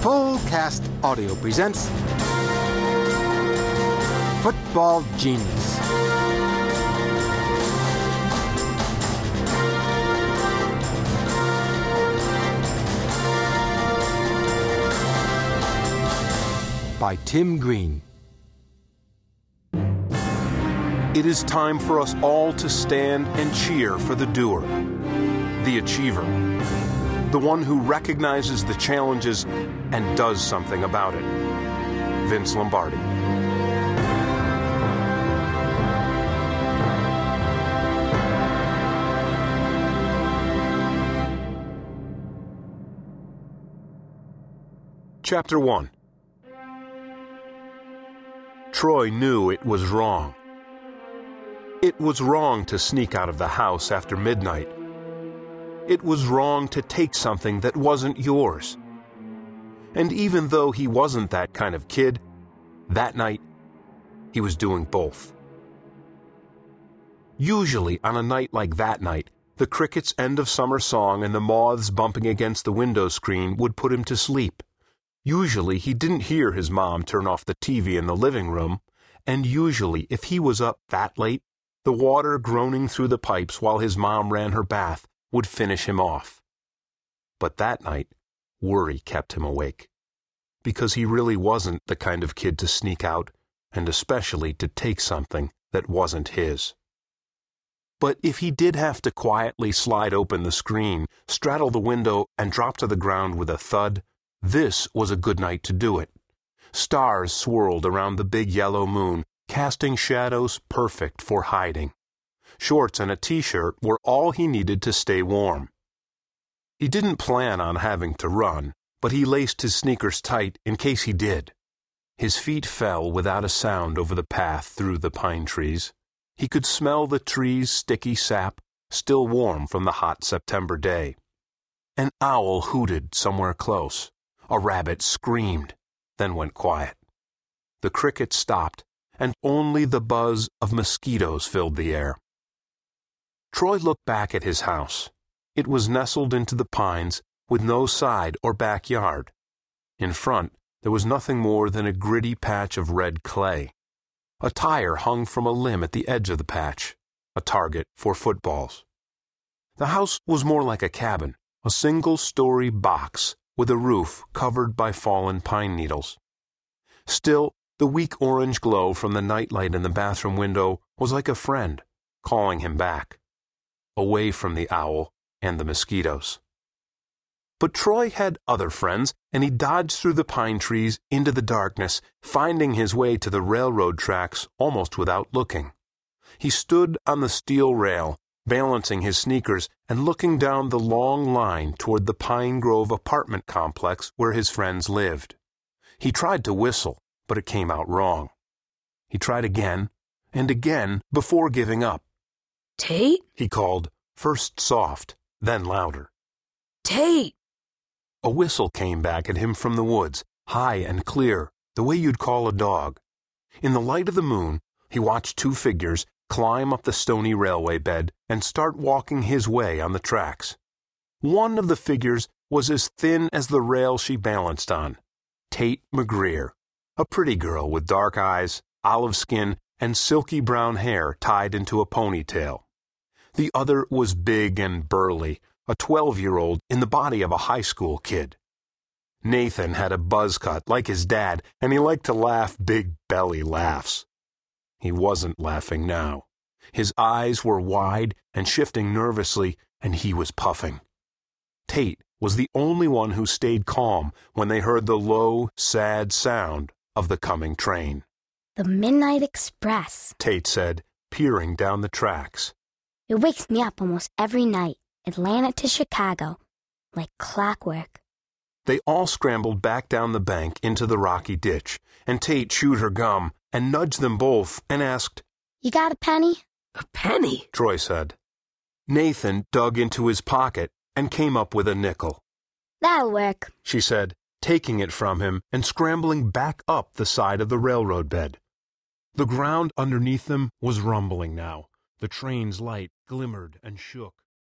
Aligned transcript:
Full 0.00 0.38
Cast 0.46 0.88
Audio 1.02 1.34
presents 1.34 1.88
Football 4.44 5.04
Genius. 5.16 5.78
By 17.00 17.16
Tim 17.24 17.58
Green. 17.58 18.00
It 21.16 21.26
is 21.26 21.42
time 21.42 21.80
for 21.80 22.00
us 22.00 22.14
all 22.22 22.52
to 22.52 22.68
stand 22.68 23.26
and 23.40 23.52
cheer 23.52 23.98
for 23.98 24.14
the 24.14 24.26
doer, 24.26 24.60
the 25.64 25.78
achiever, 25.82 26.22
the 27.30 27.38
one 27.38 27.62
who 27.62 27.78
recognizes 27.80 28.64
the 28.64 28.74
challenges 28.74 29.44
and 29.92 30.16
does 30.16 30.42
something 30.42 30.84
about 30.84 31.14
it. 31.14 31.24
Vince 32.28 32.54
Lombardi. 32.54 32.96
Chapter 45.22 45.58
1 45.58 45.90
Troy 48.72 49.10
knew 49.10 49.50
it 49.50 49.66
was 49.66 49.84
wrong. 49.86 50.34
It 51.82 52.00
was 52.00 52.22
wrong 52.22 52.64
to 52.64 52.78
sneak 52.78 53.14
out 53.14 53.28
of 53.28 53.36
the 53.36 53.48
house 53.48 53.92
after 53.92 54.16
midnight. 54.16 54.77
It 55.88 56.04
was 56.04 56.26
wrong 56.26 56.68
to 56.68 56.82
take 56.82 57.14
something 57.14 57.60
that 57.60 57.74
wasn't 57.74 58.20
yours. 58.20 58.76
And 59.94 60.12
even 60.12 60.48
though 60.48 60.70
he 60.70 60.86
wasn't 60.86 61.30
that 61.30 61.54
kind 61.54 61.74
of 61.74 61.88
kid, 61.88 62.20
that 62.90 63.16
night, 63.16 63.40
he 64.30 64.42
was 64.42 64.54
doing 64.54 64.84
both. 64.84 65.32
Usually, 67.38 67.98
on 68.04 68.18
a 68.18 68.22
night 68.22 68.52
like 68.52 68.76
that 68.76 69.00
night, 69.00 69.30
the 69.56 69.66
cricket's 69.66 70.12
end 70.18 70.38
of 70.38 70.46
summer 70.46 70.78
song 70.78 71.24
and 71.24 71.34
the 71.34 71.40
moths 71.40 71.88
bumping 71.88 72.26
against 72.26 72.66
the 72.66 72.72
window 72.72 73.08
screen 73.08 73.56
would 73.56 73.74
put 73.74 73.90
him 73.90 74.04
to 74.04 74.16
sleep. 74.16 74.62
Usually, 75.24 75.78
he 75.78 75.94
didn't 75.94 76.28
hear 76.28 76.52
his 76.52 76.70
mom 76.70 77.02
turn 77.02 77.26
off 77.26 77.46
the 77.46 77.54
TV 77.54 77.98
in 77.98 78.04
the 78.04 78.14
living 78.14 78.50
room, 78.50 78.80
and 79.26 79.46
usually, 79.46 80.06
if 80.10 80.24
he 80.24 80.38
was 80.38 80.60
up 80.60 80.80
that 80.90 81.16
late, 81.16 81.42
the 81.84 81.94
water 81.94 82.38
groaning 82.38 82.88
through 82.88 83.08
the 83.08 83.16
pipes 83.16 83.62
while 83.62 83.78
his 83.78 83.96
mom 83.96 84.30
ran 84.30 84.52
her 84.52 84.62
bath 84.62 85.08
would 85.32 85.46
finish 85.46 85.86
him 85.88 86.00
off. 86.00 86.40
But 87.38 87.56
that 87.58 87.82
night, 87.82 88.08
worry 88.60 88.98
kept 89.00 89.34
him 89.34 89.44
awake. 89.44 89.88
Because 90.62 90.94
he 90.94 91.04
really 91.04 91.36
wasn't 91.36 91.82
the 91.86 91.96
kind 91.96 92.24
of 92.24 92.34
kid 92.34 92.58
to 92.58 92.68
sneak 92.68 93.04
out, 93.04 93.30
and 93.72 93.88
especially 93.88 94.52
to 94.54 94.68
take 94.68 95.00
something 95.00 95.50
that 95.72 95.88
wasn't 95.88 96.28
his. 96.28 96.74
But 98.00 98.18
if 98.22 98.38
he 98.38 98.50
did 98.50 98.76
have 98.76 99.02
to 99.02 99.10
quietly 99.10 99.72
slide 99.72 100.14
open 100.14 100.42
the 100.42 100.52
screen, 100.52 101.06
straddle 101.26 101.70
the 101.70 101.80
window, 101.80 102.26
and 102.36 102.52
drop 102.52 102.76
to 102.78 102.86
the 102.86 102.96
ground 102.96 103.36
with 103.36 103.50
a 103.50 103.58
thud, 103.58 104.02
this 104.40 104.88
was 104.94 105.10
a 105.10 105.16
good 105.16 105.40
night 105.40 105.62
to 105.64 105.72
do 105.72 105.98
it. 105.98 106.10
Stars 106.72 107.32
swirled 107.32 107.84
around 107.84 108.16
the 108.16 108.24
big 108.24 108.50
yellow 108.50 108.86
moon, 108.86 109.24
casting 109.48 109.96
shadows 109.96 110.60
perfect 110.68 111.20
for 111.20 111.42
hiding. 111.42 111.92
Shorts 112.58 113.00
and 113.00 113.10
a 113.10 113.16
t-shirt 113.16 113.76
were 113.82 114.00
all 114.04 114.32
he 114.32 114.46
needed 114.46 114.80
to 114.82 114.92
stay 114.92 115.22
warm. 115.22 115.68
He 116.78 116.88
didn't 116.88 117.16
plan 117.16 117.60
on 117.60 117.76
having 117.76 118.14
to 118.14 118.28
run, 118.28 118.72
but 119.02 119.12
he 119.12 119.24
laced 119.24 119.62
his 119.62 119.74
sneakers 119.74 120.20
tight 120.20 120.58
in 120.64 120.76
case 120.76 121.02
he 121.02 121.12
did. 121.12 121.52
His 122.16 122.36
feet 122.36 122.66
fell 122.66 123.10
without 123.10 123.44
a 123.44 123.48
sound 123.48 123.98
over 123.98 124.14
the 124.14 124.24
path 124.24 124.66
through 124.66 124.98
the 124.98 125.10
pine 125.10 125.44
trees. 125.44 125.92
He 126.36 126.48
could 126.48 126.66
smell 126.66 127.06
the 127.06 127.18
trees' 127.18 127.70
sticky 127.70 128.14
sap, 128.14 128.60
still 128.90 129.26
warm 129.26 129.66
from 129.66 129.84
the 129.84 129.98
hot 130.02 130.24
September 130.24 130.76
day. 130.76 131.16
An 131.96 132.10
owl 132.20 132.60
hooted 132.62 133.14
somewhere 133.14 133.54
close. 133.54 134.10
A 134.50 134.58
rabbit 134.58 135.02
screamed, 135.02 135.74
then 136.16 136.34
went 136.34 136.54
quiet. 136.54 136.96
The 137.82 137.90
cricket 137.90 138.32
stopped, 138.32 138.84
and 139.18 139.34
only 139.42 139.84
the 139.84 140.00
buzz 140.00 140.48
of 140.60 140.72
mosquitoes 140.72 141.46
filled 141.46 141.76
the 141.76 141.94
air. 141.94 142.18
Troy 143.52 143.76
looked 143.76 144.04
back 144.04 144.34
at 144.34 144.44
his 144.44 144.62
house. 144.62 145.10
It 145.56 145.66
was 145.66 145.88
nestled 145.88 146.32
into 146.32 146.54
the 146.54 146.64
pines 146.64 147.22
with 147.48 147.62
no 147.62 147.86
side 147.86 148.36
or 148.42 148.52
backyard. 148.52 149.32
In 149.98 150.12
front, 150.12 150.52
there 150.82 150.92
was 150.92 151.04
nothing 151.04 151.38
more 151.38 151.68
than 151.70 151.86
a 151.86 151.92
gritty 151.92 152.34
patch 152.34 152.76
of 152.76 152.90
red 152.90 153.22
clay. 153.22 153.72
A 154.40 154.50
tire 154.50 154.96
hung 154.96 155.24
from 155.24 155.46
a 155.46 155.50
limb 155.50 155.82
at 155.82 155.92
the 155.92 156.06
edge 156.06 156.30
of 156.30 156.38
the 156.38 156.44
patch, 156.44 156.94
a 157.34 157.40
target 157.40 157.86
for 157.96 158.14
footballs. 158.14 158.84
The 159.78 159.86
house 159.86 160.20
was 160.26 160.44
more 160.44 160.62
like 160.62 160.82
a 160.82 160.88
cabin, 160.88 161.34
a 161.64 161.70
single 161.70 162.16
story 162.16 162.70
box 162.70 163.34
with 163.56 163.70
a 163.70 163.76
roof 163.76 164.22
covered 164.32 164.76
by 164.76 164.92
fallen 164.92 165.40
pine 165.40 165.74
needles. 165.74 166.16
Still, 167.06 167.52
the 167.78 167.86
weak 167.86 168.20
orange 168.20 168.60
glow 168.60 168.94
from 168.94 169.12
the 169.12 169.22
nightlight 169.22 169.74
in 169.74 169.82
the 169.82 169.88
bathroom 169.88 170.36
window 170.36 170.80
was 170.98 171.12
like 171.12 171.28
a 171.28 171.34
friend, 171.34 171.82
calling 172.24 172.60
him 172.60 172.76
back, 172.76 173.18
away 173.98 174.30
from 174.30 174.54
the 174.54 174.70
owl 174.70 175.12
and 175.42 175.58
the 175.58 175.64
mosquitoes. 175.64 176.38
But 177.60 177.74
Troy 177.74 178.08
had 178.08 178.38
other 178.46 178.70
friends, 178.70 179.12
and 179.32 179.42
he 179.42 179.50
dodged 179.50 179.96
through 179.98 180.12
the 180.12 180.24
pine 180.24 180.60
trees 180.60 181.00
into 181.10 181.32
the 181.32 181.42
darkness, 181.42 182.00
finding 182.22 182.74
his 182.74 182.94
way 182.94 183.16
to 183.16 183.28
the 183.28 183.42
railroad 183.42 183.98
tracks 183.98 184.46
almost 184.58 184.96
without 184.96 185.28
looking. 185.32 185.72
He 186.38 186.50
stood 186.50 186.96
on 187.04 187.20
the 187.20 187.28
steel 187.28 187.74
rail, 187.74 188.16
balancing 188.46 189.00
his 189.00 189.18
sneakers 189.18 189.68
and 189.88 190.04
looking 190.04 190.38
down 190.38 190.68
the 190.68 190.78
long 190.78 191.34
line 191.34 191.74
toward 191.78 192.06
the 192.06 192.14
Pine 192.14 192.60
Grove 192.60 192.92
apartment 192.92 193.46
complex 193.46 194.12
where 194.14 194.32
his 194.32 194.48
friends 194.48 194.88
lived. 194.88 195.34
He 195.98 196.12
tried 196.12 196.44
to 196.44 196.54
whistle, 196.54 197.02
but 197.26 197.38
it 197.38 197.46
came 197.46 197.70
out 197.70 197.88
wrong. 197.88 198.30
He 199.08 199.18
tried 199.18 199.44
again 199.44 199.90
and 200.32 200.50
again 200.50 201.02
before 201.12 201.50
giving 201.50 201.82
up. 201.82 202.02
Tate? 202.78 203.20
He 203.34 203.48
called, 203.48 203.90
first 204.16 204.58
soft, 204.58 205.16
then 205.40 205.64
louder. 205.64 206.10
Tate! 206.84 207.34
A 208.22 208.30
whistle 208.30 208.70
came 208.70 209.02
back 209.02 209.28
at 209.28 209.36
him 209.36 209.52
from 209.52 209.76
the 209.76 209.84
woods, 209.84 210.24
high 210.48 210.76
and 210.76 211.04
clear, 211.04 211.50
the 211.76 211.82
way 211.82 211.96
you'd 211.96 212.18
call 212.18 212.48
a 212.48 212.52
dog. 212.52 212.98
In 213.60 213.74
the 213.74 213.80
light 213.80 214.08
of 214.08 214.14
the 214.14 214.22
moon, 214.22 214.60
he 214.88 214.98
watched 214.98 215.36
two 215.36 215.54
figures 215.54 216.06
climb 216.28 216.72
up 216.72 216.82
the 216.82 216.92
stony 216.92 217.34
railway 217.34 217.78
bed 217.78 218.12
and 218.28 218.42
start 218.44 218.76
walking 218.76 219.22
his 219.22 219.48
way 219.48 219.80
on 219.80 219.92
the 219.92 219.98
tracks. 219.98 220.56
One 221.20 221.58
of 221.58 221.68
the 221.68 221.76
figures 221.76 222.28
was 222.48 222.70
as 222.70 222.88
thin 222.96 223.28
as 223.32 223.48
the 223.48 223.60
rail 223.60 223.98
she 223.98 224.16
balanced 224.16 224.70
on. 224.70 224.96
Tate 225.50 225.82
McGreer, 225.94 226.50
a 226.96 227.04
pretty 227.04 227.36
girl 227.36 227.70
with 227.70 227.86
dark 227.86 228.16
eyes, 228.16 228.62
olive 228.84 229.16
skin, 229.16 229.56
and 229.80 229.96
silky 229.96 230.40
brown 230.40 230.76
hair 230.76 231.16
tied 231.20 231.54
into 231.54 231.80
a 231.80 231.86
ponytail. 231.86 232.64
The 233.38 233.52
other 233.54 233.86
was 233.88 234.16
big 234.16 234.58
and 234.58 234.88
burly, 234.88 235.38
a 235.68 235.76
12 235.76 236.18
year 236.18 236.38
old 236.38 236.58
in 236.68 236.80
the 236.80 236.88
body 236.88 237.22
of 237.22 237.30
a 237.30 237.46
high 237.46 237.60
school 237.60 237.98
kid. 237.98 238.36
Nathan 239.22 239.74
had 239.74 239.92
a 239.92 239.96
buzz 239.96 240.38
cut 240.38 240.64
like 240.66 240.88
his 240.88 241.06
dad, 241.06 241.44
and 241.60 241.72
he 241.72 241.78
liked 241.78 242.04
to 242.06 242.12
laugh 242.12 242.56
big 242.58 242.94
belly 243.08 243.44
laughs. 243.44 244.06
He 244.80 244.90
wasn't 244.90 245.38
laughing 245.38 245.86
now. 245.86 246.24
His 246.72 246.92
eyes 246.98 247.44
were 247.44 247.60
wide 247.60 248.16
and 248.34 248.48
shifting 248.48 248.92
nervously, 248.92 249.56
and 249.80 249.94
he 249.94 250.12
was 250.12 250.32
puffing. 250.32 250.80
Tate 251.68 252.00
was 252.20 252.34
the 252.34 252.50
only 252.56 252.88
one 252.88 253.12
who 253.12 253.24
stayed 253.24 253.66
calm 253.66 254.12
when 254.32 254.48
they 254.48 254.58
heard 254.58 254.86
the 254.86 254.98
low, 254.98 255.48
sad 255.56 256.10
sound 256.12 256.72
of 256.96 257.06
the 257.06 257.16
coming 257.16 257.54
train. 257.54 258.02
The 258.56 258.64
Midnight 258.64 259.22
Express. 259.22 260.12
Tate 260.18 260.48
said, 260.48 260.82
peering 261.12 261.54
down 261.54 261.82
the 261.82 261.88
tracks. 261.88 262.52
It 263.08 263.20
wakes 263.20 263.48
me 263.48 263.62
up 263.62 263.80
almost 263.80 264.10
every 264.18 264.44
night, 264.44 264.76
Atlanta 265.06 265.50
to 265.52 265.66
Chicago, 265.66 266.38
like 266.94 267.08
clockwork. 267.18 268.02
They 268.66 268.80
all 268.86 269.06
scrambled 269.06 269.62
back 269.62 269.88
down 269.88 270.12
the 270.12 270.20
bank 270.20 270.58
into 270.62 270.86
the 270.86 270.98
rocky 270.98 271.34
ditch, 271.34 271.80
and 272.06 272.20
Tate 272.20 272.50
chewed 272.50 272.80
her 272.80 272.90
gum 272.90 273.32
and 273.50 273.72
nudged 273.72 274.02
them 274.02 274.18
both 274.18 274.62
and 274.68 274.82
asked, 274.82 275.22
You 275.62 275.70
got 275.70 275.90
a 275.90 275.96
penny? 275.96 276.42
A 276.74 276.84
penny? 276.92 277.48
Troy 277.50 277.76
said. 277.76 278.12
Nathan 278.86 279.46
dug 279.52 279.78
into 279.78 280.08
his 280.08 280.20
pocket 280.20 280.70
and 280.94 281.10
came 281.10 281.34
up 281.34 281.54
with 281.54 281.66
a 281.66 281.74
nickel. 281.74 282.22
That'll 282.82 283.10
work. 283.10 283.52
She 283.62 283.80
said, 283.80 284.14
taking 284.42 284.80
it 284.80 284.92
from 284.92 285.20
him 285.20 285.40
and 285.50 285.64
scrambling 285.64 286.28
back 286.28 286.62
up 286.68 286.92
the 286.94 287.06
side 287.06 287.40
of 287.40 287.48
the 287.48 287.58
railroad 287.58 288.10
bed. 288.10 288.36
The 289.14 289.24
ground 289.24 289.72
underneath 289.78 290.26
them 290.26 290.50
was 290.60 290.80
rumbling 290.80 291.34
now. 291.34 291.67
The 292.00 292.08
train's 292.08 292.60
light 292.60 292.92
glimmered 293.08 293.58
and 293.60 293.80
shook. 293.80 294.14